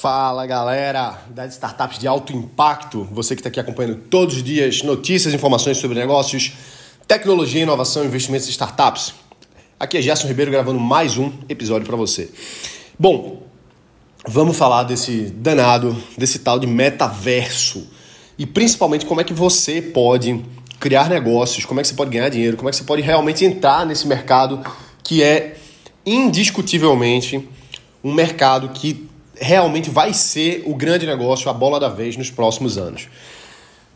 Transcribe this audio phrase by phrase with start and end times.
[0.00, 4.80] Fala galera das startups de alto impacto, você que está aqui acompanhando todos os dias
[4.84, 6.52] notícias, informações sobre negócios,
[7.08, 9.12] tecnologia, inovação, investimentos em startups.
[9.80, 12.30] Aqui é Gerson Ribeiro gravando mais um episódio para você.
[12.96, 13.42] Bom,
[14.24, 17.84] vamos falar desse danado, desse tal de metaverso
[18.38, 20.44] e principalmente como é que você pode
[20.78, 23.44] criar negócios, como é que você pode ganhar dinheiro, como é que você pode realmente
[23.44, 24.64] entrar nesse mercado
[25.02, 25.56] que é
[26.06, 27.48] indiscutivelmente
[28.04, 29.07] um mercado que
[29.40, 33.08] realmente vai ser o grande negócio, a bola da vez nos próximos anos.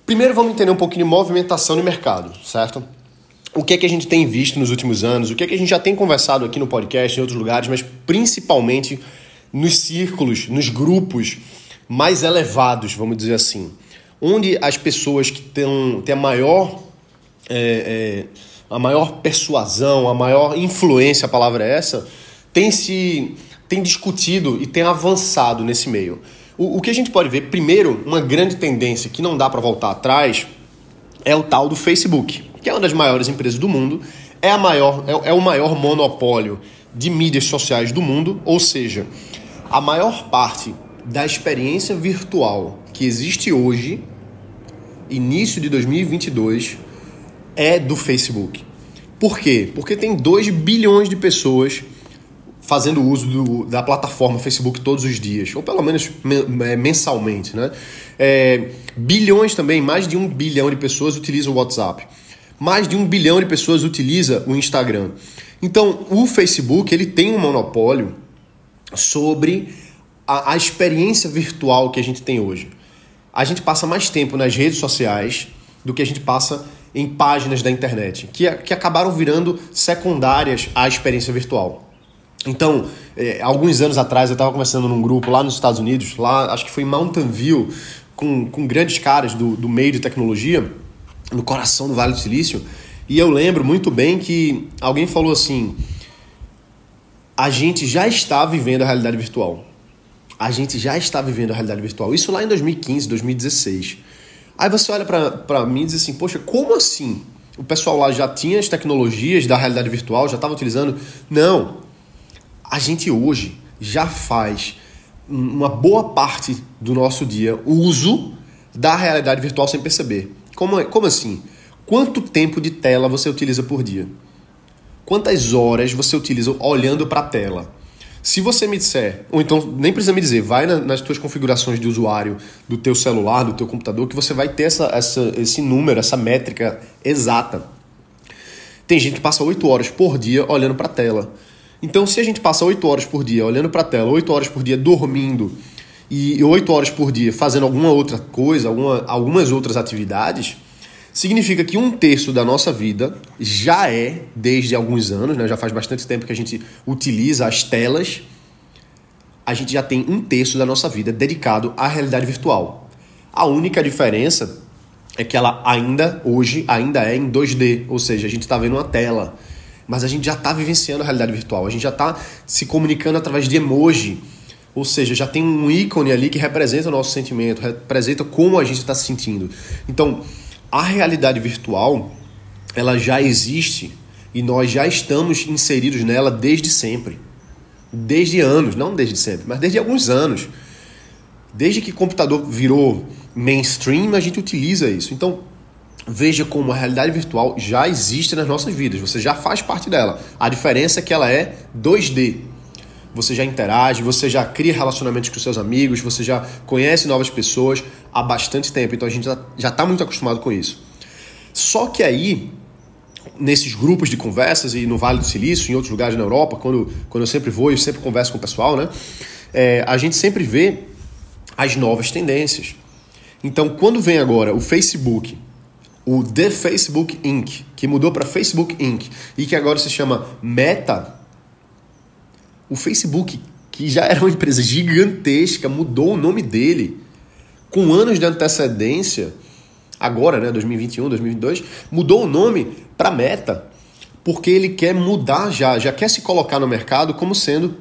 [0.04, 2.82] Primeiro vamos entender um pouquinho de movimentação no mercado, certo?
[3.54, 5.54] O que é que a gente tem visto nos últimos anos, o que é que
[5.54, 8.98] a gente já tem conversado aqui no podcast, em outros lugares, mas principalmente
[9.52, 11.38] nos círculos, nos grupos
[11.88, 13.70] mais elevados, vamos dizer assim,
[14.20, 16.80] onde as pessoas que têm, têm a maior
[17.50, 22.06] é, é, a maior persuasão, a maior influência, a palavra é essa,
[22.52, 23.36] tem se
[23.72, 26.20] tem discutido e tem avançado nesse meio.
[26.58, 29.62] O, o que a gente pode ver, primeiro, uma grande tendência que não dá para
[29.62, 30.46] voltar atrás
[31.24, 34.02] é o tal do Facebook, que é uma das maiores empresas do mundo,
[34.42, 36.60] é, a maior, é, é o maior monopólio
[36.94, 39.06] de mídias sociais do mundo, ou seja,
[39.70, 40.74] a maior parte
[41.06, 44.04] da experiência virtual que existe hoje,
[45.08, 46.76] início de 2022,
[47.56, 48.62] é do Facebook.
[49.18, 49.70] Por quê?
[49.74, 51.82] Porque tem 2 bilhões de pessoas
[52.72, 56.10] fazendo uso do, da plataforma Facebook todos os dias, ou pelo menos
[56.64, 57.54] é, mensalmente.
[57.54, 57.70] Né?
[58.18, 62.06] É, bilhões também, mais de um bilhão de pessoas utilizam o WhatsApp.
[62.58, 65.10] Mais de um bilhão de pessoas utilizam o Instagram.
[65.60, 68.14] Então, o Facebook ele tem um monopólio
[68.94, 69.68] sobre
[70.26, 72.70] a, a experiência virtual que a gente tem hoje.
[73.34, 75.48] A gente passa mais tempo nas redes sociais
[75.84, 76.64] do que a gente passa
[76.94, 81.91] em páginas da internet, que, que acabaram virando secundárias à experiência virtual.
[82.46, 82.86] Então,
[83.16, 86.64] é, alguns anos atrás eu estava conversando num grupo lá nos Estados Unidos, lá acho
[86.64, 87.68] que foi em Mountain View,
[88.16, 90.72] com, com grandes caras do, do meio de tecnologia,
[91.30, 92.62] no coração do Vale do Silício,
[93.08, 95.76] e eu lembro muito bem que alguém falou assim:
[97.36, 99.64] a gente já está vivendo a realidade virtual.
[100.38, 102.14] A gente já está vivendo a realidade virtual.
[102.14, 103.98] Isso lá em 2015, 2016.
[104.58, 107.22] Aí você olha para mim e diz assim: poxa, como assim?
[107.58, 110.96] O pessoal lá já tinha as tecnologias da realidade virtual, já estava utilizando?
[111.30, 111.81] Não
[112.72, 114.78] a gente hoje já faz
[115.28, 118.32] uma boa parte do nosso dia uso
[118.74, 120.34] da realidade virtual sem perceber.
[120.56, 121.42] Como, como assim?
[121.84, 124.08] Quanto tempo de tela você utiliza por dia?
[125.04, 127.74] Quantas horas você utiliza olhando para a tela?
[128.22, 131.78] Se você me disser, ou então nem precisa me dizer, vai na, nas tuas configurações
[131.78, 135.60] de usuário do teu celular, do teu computador, que você vai ter essa, essa, esse
[135.60, 137.66] número, essa métrica exata.
[138.86, 141.34] Tem gente que passa 8 horas por dia olhando para a tela.
[141.82, 144.48] Então, se a gente passa 8 horas por dia olhando para a tela, 8 horas
[144.48, 145.50] por dia dormindo
[146.08, 150.56] e 8 horas por dia fazendo alguma outra coisa, alguma, algumas outras atividades,
[151.12, 155.72] significa que um terço da nossa vida já é, desde alguns anos, né, já faz
[155.72, 158.22] bastante tempo que a gente utiliza as telas,
[159.44, 162.88] a gente já tem um terço da nossa vida dedicado à realidade virtual.
[163.32, 164.62] A única diferença
[165.18, 168.76] é que ela ainda, hoje, ainda é em 2D, ou seja, a gente está vendo
[168.76, 169.36] uma tela
[169.86, 172.16] mas a gente já está vivenciando a realidade virtual, a gente já está
[172.46, 174.20] se comunicando através de emoji,
[174.74, 178.64] ou seja, já tem um ícone ali que representa o nosso sentimento, representa como a
[178.64, 179.50] gente está se sentindo.
[179.88, 180.22] Então,
[180.70, 182.10] a realidade virtual,
[182.74, 183.92] ela já existe
[184.34, 187.18] e nós já estamos inseridos nela desde sempre.
[187.92, 190.48] Desde anos, não desde sempre, mas desde alguns anos.
[191.52, 195.12] Desde que computador virou mainstream, a gente utiliza isso.
[195.12, 195.40] Então,
[196.06, 200.20] veja como a realidade virtual já existe nas nossas vidas, você já faz parte dela.
[200.38, 202.36] A diferença é que ela é 2D.
[203.14, 207.84] Você já interage, você já cria relacionamentos com seus amigos, você já conhece novas pessoas
[208.12, 209.24] há bastante tempo, então a gente
[209.56, 210.82] já está muito acostumado com isso.
[211.52, 212.50] Só que aí,
[213.38, 216.90] nesses grupos de conversas e no Vale do Silício, em outros lugares na Europa, quando,
[217.10, 218.88] quando eu sempre vou e sempre converso com o pessoal, né?
[219.52, 220.78] É, a gente sempre vê
[221.54, 222.74] as novas tendências.
[223.44, 225.36] Então, quando vem agora o Facebook
[226.04, 229.08] o The Facebook Inc., que mudou para Facebook Inc.
[229.36, 231.20] e que agora se chama Meta,
[232.68, 233.40] o Facebook,
[233.70, 237.00] que já era uma empresa gigantesca, mudou o nome dele
[237.70, 239.32] com anos de antecedência,
[239.98, 243.66] agora, né, 2021, 2022, mudou o nome para Meta,
[244.22, 247.74] porque ele quer mudar já, já quer se colocar no mercado como sendo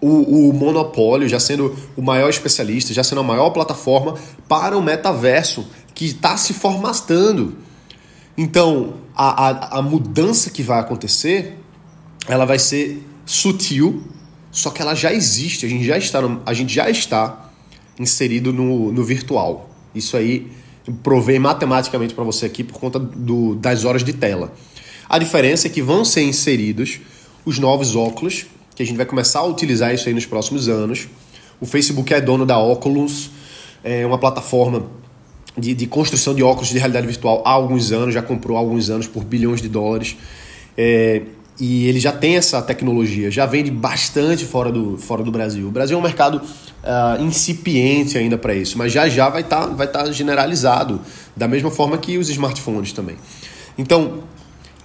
[0.00, 4.14] o, o, monopólio, já sendo o maior especialista, já sendo a maior plataforma
[4.46, 5.66] para o metaverso,
[5.96, 7.56] que está se formatando.
[8.36, 11.58] Então, a, a, a mudança que vai acontecer,
[12.28, 14.04] ela vai ser sutil,
[14.52, 17.50] só que ela já existe, a gente já está, no, a gente já está
[17.98, 19.70] inserido no, no virtual.
[19.94, 20.52] Isso aí
[21.02, 24.52] provei matematicamente para você aqui por conta do, das horas de tela.
[25.08, 27.00] A diferença é que vão ser inseridos
[27.42, 28.44] os novos óculos,
[28.74, 31.08] que a gente vai começar a utilizar isso aí nos próximos anos.
[31.58, 33.30] O Facebook é dono da Oculus,
[33.82, 34.90] é uma plataforma
[35.56, 38.90] de, de construção de óculos de realidade virtual há alguns anos, já comprou há alguns
[38.90, 40.16] anos por bilhões de dólares.
[40.76, 41.22] É,
[41.58, 45.66] e ele já tem essa tecnologia, já vende bastante fora do, fora do Brasil.
[45.66, 49.62] O Brasil é um mercado uh, incipiente ainda para isso, mas já já vai estar
[49.62, 51.00] tá, vai tá generalizado,
[51.34, 53.16] da mesma forma que os smartphones também.
[53.78, 54.24] Então,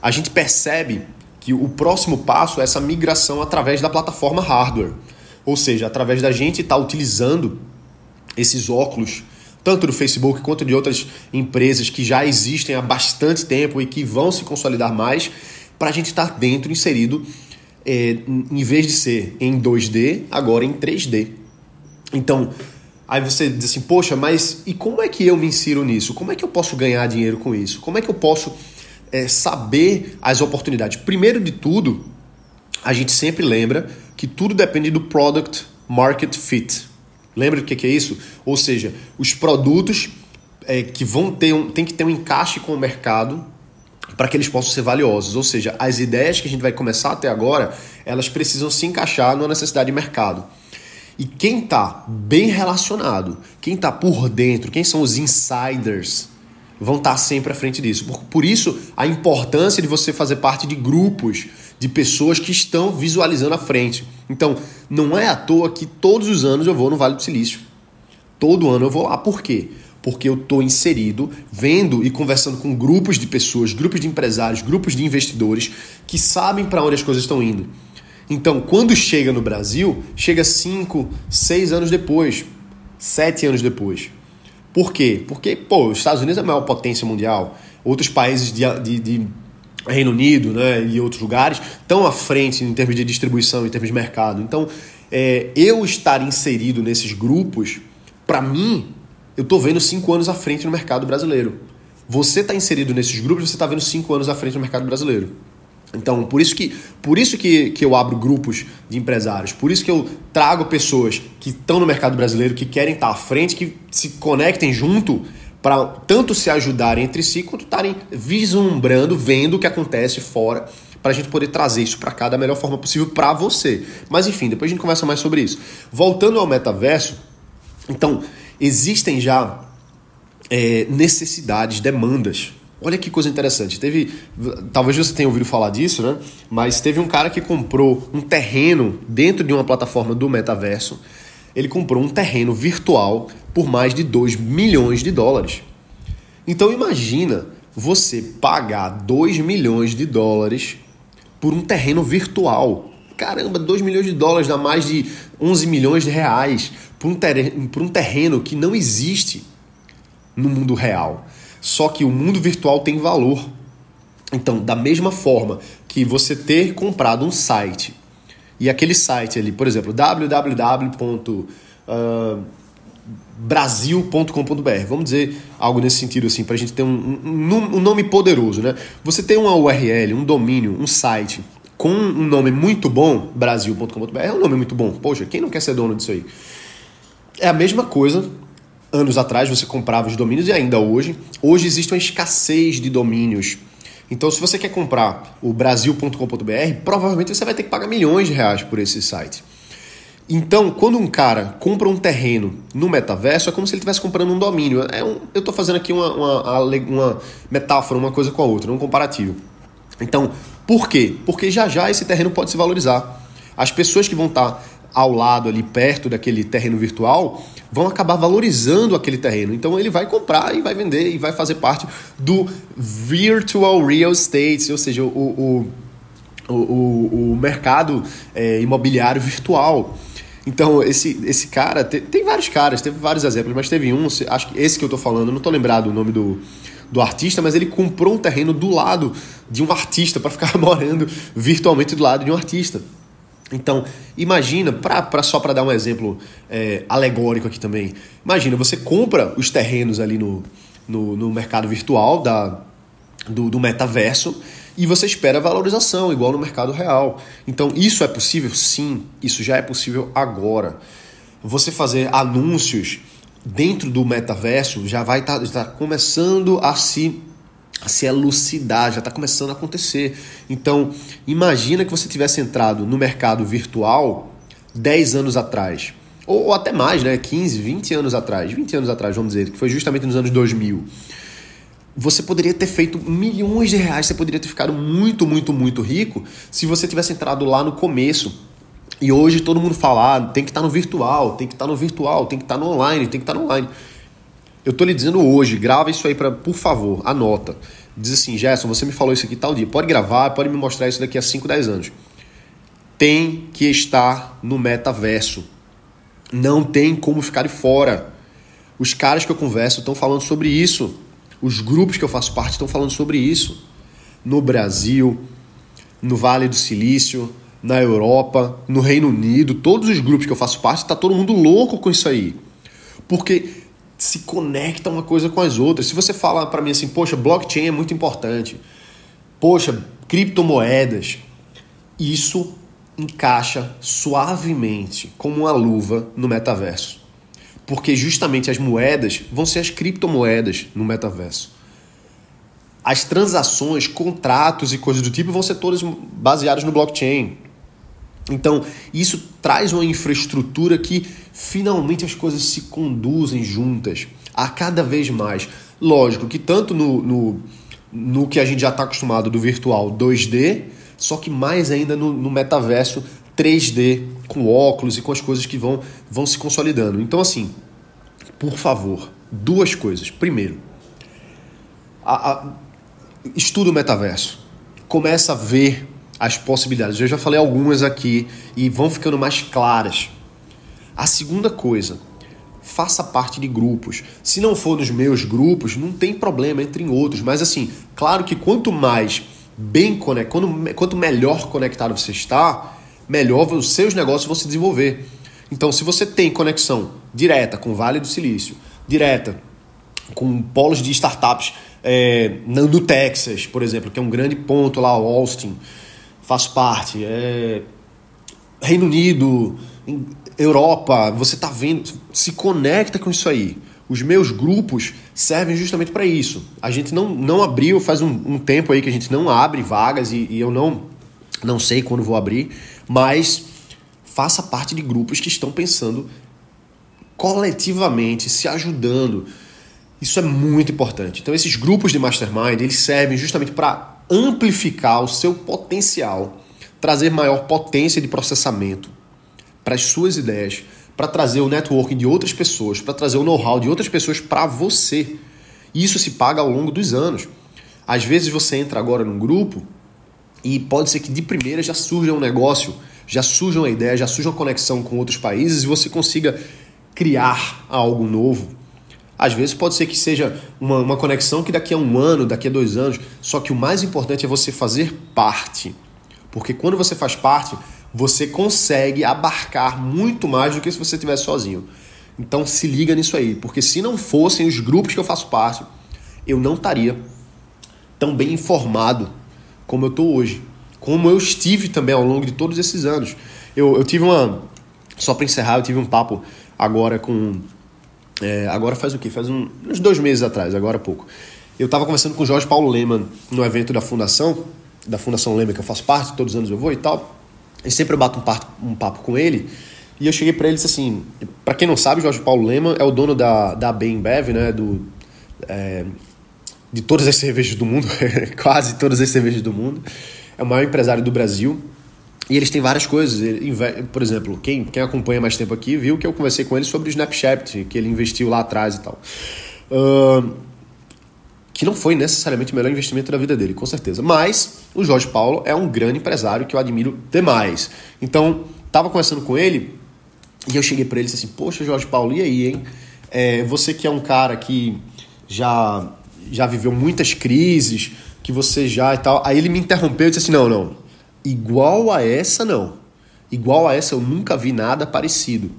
[0.01, 1.01] a gente percebe
[1.41, 4.93] que o próximo passo é essa migração através da plataforma hardware,
[5.45, 7.59] ou seja, através da gente estar tá utilizando
[8.37, 9.23] esses óculos
[9.63, 14.03] tanto do Facebook quanto de outras empresas que já existem há bastante tempo e que
[14.03, 15.29] vão se consolidar mais,
[15.77, 17.25] para a gente estar tá dentro, inserido,
[17.85, 21.29] é, em vez de ser em 2D, agora em 3D.
[22.13, 22.51] Então,
[23.07, 26.13] aí você diz assim, poxa, mas e como é que eu me insiro nisso?
[26.13, 27.79] Como é que eu posso ganhar dinheiro com isso?
[27.79, 28.53] Como é que eu posso
[29.11, 30.97] é, saber as oportunidades?
[30.97, 32.05] Primeiro de tudo,
[32.83, 36.90] a gente sempre lembra que tudo depende do product market fit.
[37.35, 38.17] Lembra do que é isso?
[38.45, 40.09] Ou seja, os produtos
[40.65, 43.45] é, que vão ter um, tem que ter um encaixe com o mercado
[44.17, 45.35] para que eles possam ser valiosos.
[45.35, 47.73] Ou seja, as ideias que a gente vai começar até agora,
[48.05, 50.45] elas precisam se encaixar numa necessidade de mercado.
[51.17, 56.29] E quem está bem relacionado, quem está por dentro, quem são os insiders,
[56.79, 58.05] vão estar tá sempre à frente disso.
[58.05, 61.47] Por, por isso, a importância de você fazer parte de grupos
[61.81, 64.05] de pessoas que estão visualizando à frente.
[64.29, 64.55] Então,
[64.87, 67.59] não é à toa que todos os anos eu vou no Vale do Silício.
[68.37, 69.17] Todo ano eu vou lá.
[69.17, 69.69] Por quê?
[70.03, 74.95] porque eu estou inserido, vendo e conversando com grupos de pessoas, grupos de empresários, grupos
[74.95, 75.71] de investidores
[76.07, 77.67] que sabem para onde as coisas estão indo.
[78.27, 82.45] Então, quando chega no Brasil, chega 5, 6 anos depois,
[82.97, 84.09] 7 anos depois.
[84.73, 85.23] Por quê?
[85.27, 89.27] Porque, pô, os Estados Unidos é a maior potência mundial, outros países de, de, de
[89.87, 93.87] Reino Unido né, e outros lugares estão à frente em termos de distribuição, em termos
[93.87, 94.41] de mercado.
[94.41, 94.67] Então,
[95.11, 97.81] é, eu estar inserido nesses grupos,
[98.25, 98.87] para mim,
[99.35, 101.59] eu estou vendo cinco anos à frente no mercado brasileiro.
[102.07, 105.29] Você está inserido nesses grupos, você está vendo cinco anos à frente no mercado brasileiro.
[105.93, 109.83] Então, por isso que, por isso que, que eu abro grupos de empresários, por isso
[109.83, 113.75] que eu trago pessoas que estão no mercado brasileiro, que querem estar à frente, que
[113.89, 115.23] se conectem junto
[115.61, 120.67] para tanto se ajudarem entre si, quanto estarem vislumbrando, vendo o que acontece fora,
[121.01, 123.85] para a gente poder trazer isso para cá da melhor forma possível para você.
[124.09, 125.59] Mas enfim, depois a gente conversa mais sobre isso.
[125.91, 127.15] Voltando ao metaverso,
[127.89, 128.23] então,
[128.59, 129.59] existem já
[130.49, 132.53] é, necessidades, demandas.
[132.81, 133.79] Olha que coisa interessante.
[133.79, 134.11] Teve,
[134.73, 136.17] talvez você tenha ouvido falar disso, né?
[136.49, 140.99] Mas teve um cara que comprou um terreno dentro de uma plataforma do metaverso.
[141.55, 145.61] Ele comprou um terreno virtual por mais de 2 milhões de dólares.
[146.47, 150.77] Então imagina você pagar 2 milhões de dólares
[151.39, 152.91] por um terreno virtual.
[153.17, 155.05] Caramba, 2 milhões de dólares dá mais de
[155.39, 159.43] 11 milhões de reais por um, terreno, por um terreno que não existe
[160.35, 161.25] no mundo real.
[161.59, 163.47] Só que o mundo virtual tem valor.
[164.33, 167.93] Então, da mesma forma que você ter comprado um site
[168.59, 169.91] e aquele site ali, por exemplo,
[173.41, 178.03] www.brasil.com.br, vamos dizer algo nesse sentido assim, para a gente ter um, um, um nome
[178.03, 178.75] poderoso, né?
[179.03, 181.41] Você tem uma URL, um domínio, um site
[181.77, 184.91] com um nome muito bom, brasil.com.br, é um nome muito bom.
[184.91, 186.23] Poxa, quem não quer ser dono disso aí?
[187.39, 188.29] É a mesma coisa.
[188.93, 191.15] Anos atrás você comprava os domínios e ainda hoje.
[191.41, 193.57] Hoje existe uma escassez de domínios.
[194.11, 198.33] Então, se você quer comprar o brasil.com.br, provavelmente você vai ter que pagar milhões de
[198.33, 199.41] reais por esse site.
[200.33, 204.31] Então, quando um cara compra um terreno no metaverso, é como se ele estivesse comprando
[204.31, 204.87] um domínio.
[204.89, 207.19] É um, eu estou fazendo aqui uma, uma, uma
[207.49, 209.35] metáfora, uma coisa com a outra, um comparativo.
[209.99, 210.31] Então,
[210.65, 211.15] por quê?
[211.25, 213.21] Porque já já esse terreno pode se valorizar.
[213.57, 218.95] As pessoas que vão estar ao lado ali perto daquele terreno virtual vão acabar valorizando
[218.95, 219.53] aquele terreno.
[219.53, 221.85] Então ele vai comprar e vai vender e vai fazer parte
[222.17, 222.47] do
[222.77, 225.67] virtual real estate, ou seja, o, o,
[226.47, 228.01] o, o mercado
[228.33, 229.97] é, imobiliário virtual.
[230.45, 234.47] Então, esse, esse cara, tem, tem vários caras, teve vários exemplos, mas teve um, acho
[234.47, 236.39] que esse que eu tô falando, não tô lembrado o nome do,
[236.91, 239.13] do artista, mas ele comprou um terreno do lado
[239.49, 242.81] de um artista para ficar morando virtualmente do lado de um artista.
[243.51, 243.85] Então,
[244.17, 246.17] imagina, pra, pra só para dar um exemplo
[246.49, 247.93] é, alegórico aqui também,
[248.23, 250.41] imagina, você compra os terrenos ali no,
[250.87, 252.61] no, no mercado virtual da,
[253.27, 254.41] do, do metaverso
[254.81, 257.21] e você espera valorização, igual no mercado real.
[257.47, 258.49] Então, isso é possível?
[258.49, 260.79] Sim, isso já é possível agora.
[261.43, 262.99] Você fazer anúncios
[263.45, 267.21] dentro do metaverso já vai estar tá, tá começando a se
[267.79, 270.17] a se elucidar, já está começando a acontecer.
[270.49, 270.89] Então,
[271.27, 274.33] imagina que você tivesse entrado no mercado virtual
[274.73, 275.93] 10 anos atrás,
[276.25, 277.17] ou, até mais, né?
[277.19, 280.83] 15, 20 anos atrás, 20 anos atrás, vamos dizer, que foi justamente nos anos 2000.
[281.95, 286.23] Você poderia ter feito milhões de reais, você poderia ter ficado muito, muito, muito rico
[286.49, 288.47] se você tivesse entrado lá no começo.
[289.01, 291.65] E hoje todo mundo fala, ah, tem que estar tá no virtual, tem que estar
[291.65, 293.67] tá no virtual, tem que estar tá no online, tem que estar no online.
[294.63, 297.57] Eu tô lhe dizendo hoje, grava isso aí para, por favor, anota.
[297.97, 299.65] Diz assim, Gerson, você me falou isso aqui tal dia.
[299.65, 301.91] Pode gravar, pode me mostrar isso daqui a 5, 10 anos.
[302.97, 305.43] Tem que estar no metaverso.
[306.31, 308.13] Não tem como ficar de fora.
[308.77, 310.99] Os caras que eu converso estão falando sobre isso.
[311.41, 313.65] Os grupos que eu faço parte estão falando sobre isso.
[314.23, 315.19] No Brasil,
[316.01, 317.33] no Vale do Silício,
[317.63, 321.33] na Europa, no Reino Unido, todos os grupos que eu faço parte, está todo mundo
[321.33, 322.35] louco com isso aí.
[323.07, 323.61] Porque
[323.97, 325.87] se conecta uma coisa com as outras.
[325.87, 328.59] Se você fala para mim assim, poxa, blockchain é muito importante,
[329.39, 331.19] poxa, criptomoedas,
[331.99, 332.55] isso
[332.97, 337.00] encaixa suavemente como uma luva no metaverso.
[337.71, 341.53] Porque justamente as moedas vão ser as criptomoedas no metaverso.
[342.83, 347.37] As transações, contratos e coisas do tipo vão ser todas baseadas no blockchain.
[348.29, 355.09] Então, isso traz uma infraestrutura que finalmente as coisas se conduzem juntas a cada vez
[355.09, 355.47] mais.
[355.79, 357.39] Lógico que tanto no, no,
[357.89, 360.63] no que a gente já está acostumado do virtual 2D,
[360.97, 363.01] só que mais ainda no, no metaverso
[363.37, 367.01] 3D, com óculos e com as coisas que vão, vão se consolidando.
[367.01, 367.53] Então, assim,
[368.39, 370.09] por favor, duas coisas.
[370.09, 370.57] Primeiro,
[372.03, 372.53] a, a,
[373.35, 374.39] estuda o metaverso.
[374.87, 375.85] Começa a ver
[376.17, 376.99] as possibilidades.
[377.01, 380.09] Eu já falei algumas aqui e vão ficando mais claras.
[380.95, 381.99] A segunda coisa,
[382.61, 384.01] faça parte de grupos.
[384.23, 387.21] Se não for nos meus grupos, não tem problema, entre em outros.
[387.21, 389.23] Mas assim, claro que quanto mais
[389.57, 392.77] bem conectado, quanto melhor conectado você está,
[393.11, 395.05] melhor os seus negócios vão se desenvolver.
[395.51, 398.55] Então, se você tem conexão direta com o Vale do Silício,
[398.87, 399.37] direta
[400.15, 401.53] com polos de startups
[401.83, 405.57] é, no Texas, por exemplo, que é um grande ponto lá, Austin,
[406.21, 407.03] faço parte.
[407.03, 407.61] É...
[408.61, 409.59] Reino Unido,
[410.37, 413.57] Europa, você está vendo, se conecta com isso aí.
[413.89, 416.45] Os meus grupos servem justamente para isso.
[416.61, 419.61] A gente não, não abriu, faz um, um, tempo aí que a gente não abre
[419.61, 420.83] vagas e, e eu não,
[421.43, 422.51] não sei quando vou abrir,
[422.87, 423.43] mas
[424.03, 426.09] faça parte de grupos que estão pensando
[427.15, 429.25] coletivamente, se ajudando.
[430.01, 431.21] Isso é muito importante.
[431.21, 436.41] Então, esses grupos de mastermind, eles servem justamente para amplificar o seu potencial,
[436.79, 438.89] trazer maior potência de processamento
[439.63, 440.63] para as suas ideias,
[440.97, 444.45] para trazer o networking de outras pessoas, para trazer o know-how de outras pessoas para
[444.45, 445.15] você.
[445.73, 447.27] E isso se paga ao longo dos anos.
[447.87, 449.65] Às vezes você entra agora num grupo
[450.43, 452.75] e pode ser que de primeira já surja um negócio,
[453.07, 456.39] já surja uma ideia, já surja uma conexão com outros países e você consiga
[456.93, 458.61] criar algo novo
[459.21, 462.47] às vezes pode ser que seja uma, uma conexão que daqui a um ano, daqui
[462.47, 465.75] a dois anos, só que o mais importante é você fazer parte.
[466.31, 467.55] Porque quando você faz parte,
[467.93, 471.65] você consegue abarcar muito mais do que se você estivesse sozinho.
[472.17, 475.63] Então se liga nisso aí, porque se não fossem os grupos que eu faço parte,
[476.25, 476.99] eu não estaria
[477.99, 479.07] tão bem informado
[479.67, 480.41] como eu estou hoje.
[480.79, 483.15] Como eu estive também ao longo de todos esses anos.
[483.55, 484.41] Eu, eu tive uma.
[484.97, 486.21] Só para encerrar, eu tive um papo
[486.57, 487.39] agora com
[488.21, 489.09] é, agora faz o quê?
[489.09, 491.07] Faz um, uns dois meses atrás, agora há pouco.
[491.59, 494.45] Eu estava conversando com o Jorge Paulo Leman no evento da Fundação,
[494.85, 497.15] da Fundação Lehman, que eu faço parte, todos os anos eu vou e tal.
[497.65, 499.49] E sempre eu bato um, papo, um papo com ele.
[499.99, 501.03] E eu cheguei para ele e disse assim:
[501.43, 504.51] para quem não sabe, Jorge Paulo Leman é o dono da, da Bembev, né?
[504.51, 504.85] Do,
[505.47, 505.85] é,
[506.71, 507.87] de todas as cervejas do mundo,
[508.41, 509.81] quase todas as cervejas do mundo.
[510.37, 511.59] É o maior empresário do Brasil.
[512.29, 513.21] E eles têm várias coisas.
[513.21, 513.53] Ele,
[513.91, 516.87] por exemplo, quem, quem acompanha mais tempo aqui viu que eu conversei com ele sobre
[516.87, 519.01] o Snapchat, que ele investiu lá atrás e tal.
[519.69, 520.33] Uh,
[521.53, 524.01] que não foi necessariamente o melhor investimento da vida dele, com certeza.
[524.01, 527.69] Mas o Jorge Paulo é um grande empresário que eu admiro demais.
[528.01, 529.77] Então, tava conversando com ele
[530.51, 532.63] e eu cheguei para ele e disse assim: Poxa, Jorge Paulo, e aí, hein?
[533.11, 534.77] É, você que é um cara que
[535.27, 535.91] já,
[536.31, 539.21] já viveu muitas crises, que você já e tal.
[539.25, 540.81] Aí ele me interrompeu e disse assim: Não, não
[541.23, 542.79] igual a essa, não.
[543.31, 545.51] Igual a essa, eu nunca vi nada parecido.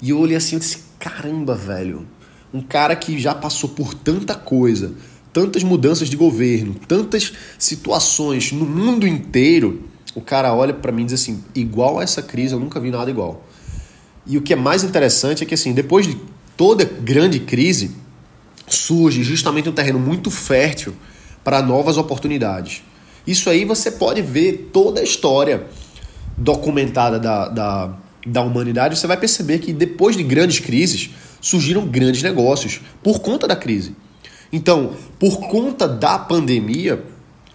[0.00, 2.06] E eu olhei assim e disse: caramba, velho.
[2.52, 4.92] Um cara que já passou por tanta coisa,
[5.32, 9.84] tantas mudanças de governo, tantas situações no mundo inteiro,
[10.14, 12.90] o cara olha para mim e diz assim: igual a essa crise, eu nunca vi
[12.90, 13.46] nada igual.
[14.26, 16.16] E o que é mais interessante é que, assim, depois de
[16.56, 17.90] toda grande crise,
[18.66, 20.94] surge justamente um terreno muito fértil
[21.44, 22.82] para novas oportunidades.
[23.26, 25.66] Isso aí você pode ver toda a história
[26.36, 27.94] documentada da, da,
[28.26, 33.46] da humanidade, você vai perceber que depois de grandes crises surgiram grandes negócios por conta
[33.46, 33.94] da crise.
[34.52, 37.02] Então, por conta da pandemia,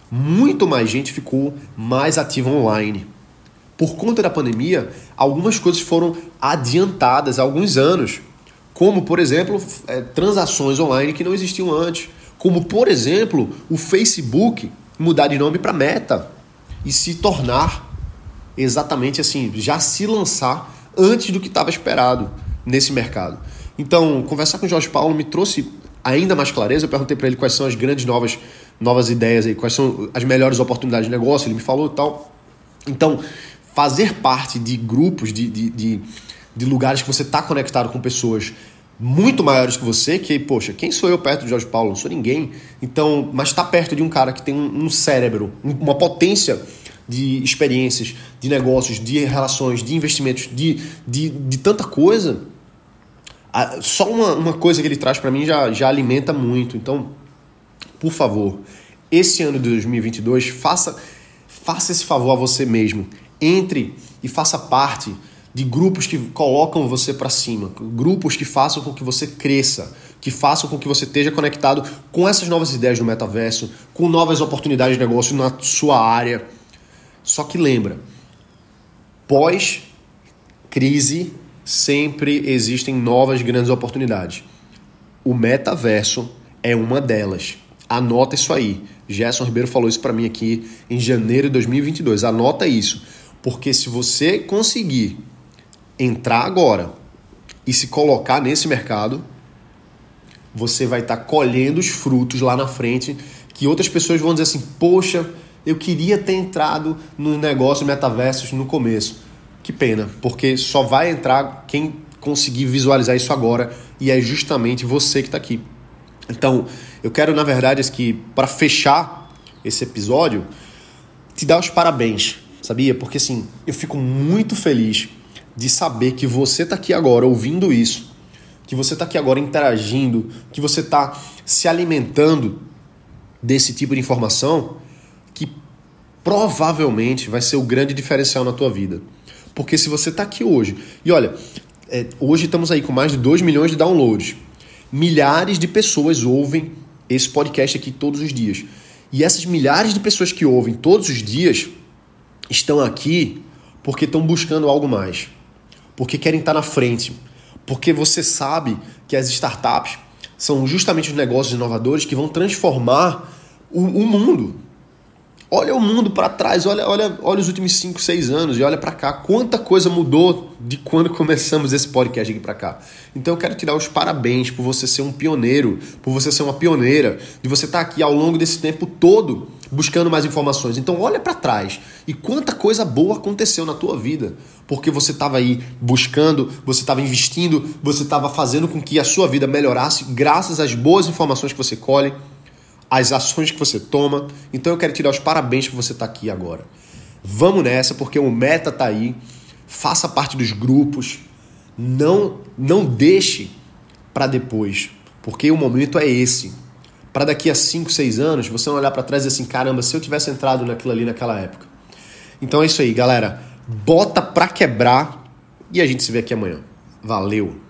[0.10, 3.06] muito mais gente ficou mais ativa online.
[3.78, 8.22] Por conta da pandemia, algumas coisas foram adiantadas há alguns anos,
[8.78, 14.72] como, por exemplo, é, transações online que não existiam antes, como, por exemplo, o Facebook
[15.00, 16.30] mudar de nome para Meta
[16.86, 17.92] e se tornar
[18.56, 22.30] exatamente assim, já se lançar antes do que estava esperado
[22.64, 23.40] nesse mercado.
[23.80, 25.68] Então, conversar com o Jorge Paulo me trouxe
[26.04, 26.86] ainda mais clareza.
[26.86, 28.38] Eu perguntei para ele quais são as grandes novas,
[28.80, 32.32] novas ideias aí, quais são as melhores oportunidades de negócio, ele me falou tal.
[32.86, 33.22] Então,
[33.74, 36.00] fazer parte de grupos, de, de, de,
[36.58, 38.54] de lugares que você está conectado com pessoas
[39.00, 41.90] muito maiores que você, que, poxa, quem sou eu perto de Jorge Paulo?
[41.90, 42.52] Não sou ninguém.
[42.82, 46.60] Então, mas está perto de um cara que tem um, um cérebro, uma potência
[47.08, 52.42] de experiências, de negócios, de relações, de investimentos, de, de, de tanta coisa.
[53.82, 56.76] Só uma, uma coisa que ele traz para mim já, já alimenta muito.
[56.76, 57.12] Então,
[58.00, 58.60] por favor,
[59.12, 60.98] esse ano de 2022, faça,
[61.48, 63.08] faça esse favor a você mesmo.
[63.40, 65.16] Entre e faça parte
[65.58, 70.30] de grupos que colocam você para cima, grupos que façam com que você cresça, que
[70.30, 74.96] façam com que você esteja conectado com essas novas ideias do metaverso, com novas oportunidades
[74.96, 76.46] de negócio na sua área.
[77.24, 77.98] Só que lembra,
[79.28, 79.84] pós-crise
[81.66, 84.44] sempre existem novas grandes oportunidades.
[85.26, 86.30] O metaverso
[86.62, 87.58] é uma delas.
[87.90, 88.84] Anota isso aí.
[89.10, 92.24] Gerson Ribeiro falou isso para mim aqui em janeiro de 2022.
[92.24, 93.02] Anota isso,
[93.42, 95.18] porque se você conseguir
[96.00, 96.92] entrar agora
[97.66, 99.24] e se colocar nesse mercado,
[100.54, 103.18] você vai estar tá colhendo os frutos lá na frente
[103.54, 105.30] que outras pessoas vão dizer assim: "Poxa,
[105.66, 109.22] eu queria ter entrado no negócio metaversos no começo".
[109.62, 115.22] Que pena, porque só vai entrar quem conseguir visualizar isso agora e é justamente você
[115.22, 115.60] que está aqui.
[116.30, 116.66] Então,
[117.04, 119.32] eu quero na verdade que para fechar
[119.64, 120.46] esse episódio
[121.36, 122.96] te dar os parabéns, sabia?
[122.96, 125.10] Porque assim, eu fico muito feliz
[125.58, 128.12] de saber que você está aqui agora ouvindo isso,
[128.68, 132.62] que você está aqui agora interagindo, que você está se alimentando
[133.42, 134.78] desse tipo de informação,
[135.34, 135.52] que
[136.24, 139.02] provavelmente vai ser o grande diferencial na tua vida.
[139.56, 141.34] Porque se você está aqui hoje, e olha,
[141.90, 144.36] é, hoje estamos aí com mais de 2 milhões de downloads,
[144.92, 146.74] milhares de pessoas ouvem
[147.10, 148.64] esse podcast aqui todos os dias.
[149.12, 151.68] E essas milhares de pessoas que ouvem todos os dias
[152.48, 153.42] estão aqui
[153.82, 155.30] porque estão buscando algo mais
[155.98, 157.14] porque querem estar na frente,
[157.66, 159.98] porque você sabe que as startups
[160.38, 163.34] são justamente os negócios inovadores que vão transformar
[163.72, 164.56] o, o mundo.
[165.50, 168.78] Olha o mundo para trás, olha, olha, olha os últimos 5, 6 anos e olha
[168.78, 169.12] para cá.
[169.12, 172.80] Quanta coisa mudou de quando começamos esse podcast aqui para cá.
[173.16, 176.44] Então eu quero te dar os parabéns por você ser um pioneiro, por você ser
[176.44, 180.78] uma pioneira, de você estar tá aqui ao longo desse tempo todo buscando mais informações.
[180.78, 184.34] Então olha para trás e quanta coisa boa aconteceu na tua vida,
[184.66, 189.28] porque você estava aí buscando, você estava investindo, você estava fazendo com que a sua
[189.28, 192.14] vida melhorasse graças às boas informações que você colhe
[192.90, 194.28] as ações que você toma.
[194.52, 196.66] Então eu quero te dar os parabéns por você estar tá aqui agora.
[197.24, 199.16] Vamos nessa, porque o meta tá aí.
[199.68, 201.20] Faça parte dos grupos.
[201.78, 203.52] Não não deixe
[204.14, 204.90] para depois,
[205.22, 206.52] porque o momento é esse.
[207.14, 209.96] Para daqui a 5, 6 anos, você não olhar para trás e assim, caramba, se
[209.96, 211.68] eu tivesse entrado naquilo ali naquela época.
[212.42, 213.42] Então é isso aí, galera.
[213.68, 215.24] Bota pra quebrar
[215.72, 216.62] e a gente se vê aqui amanhã.
[217.04, 217.67] Valeu!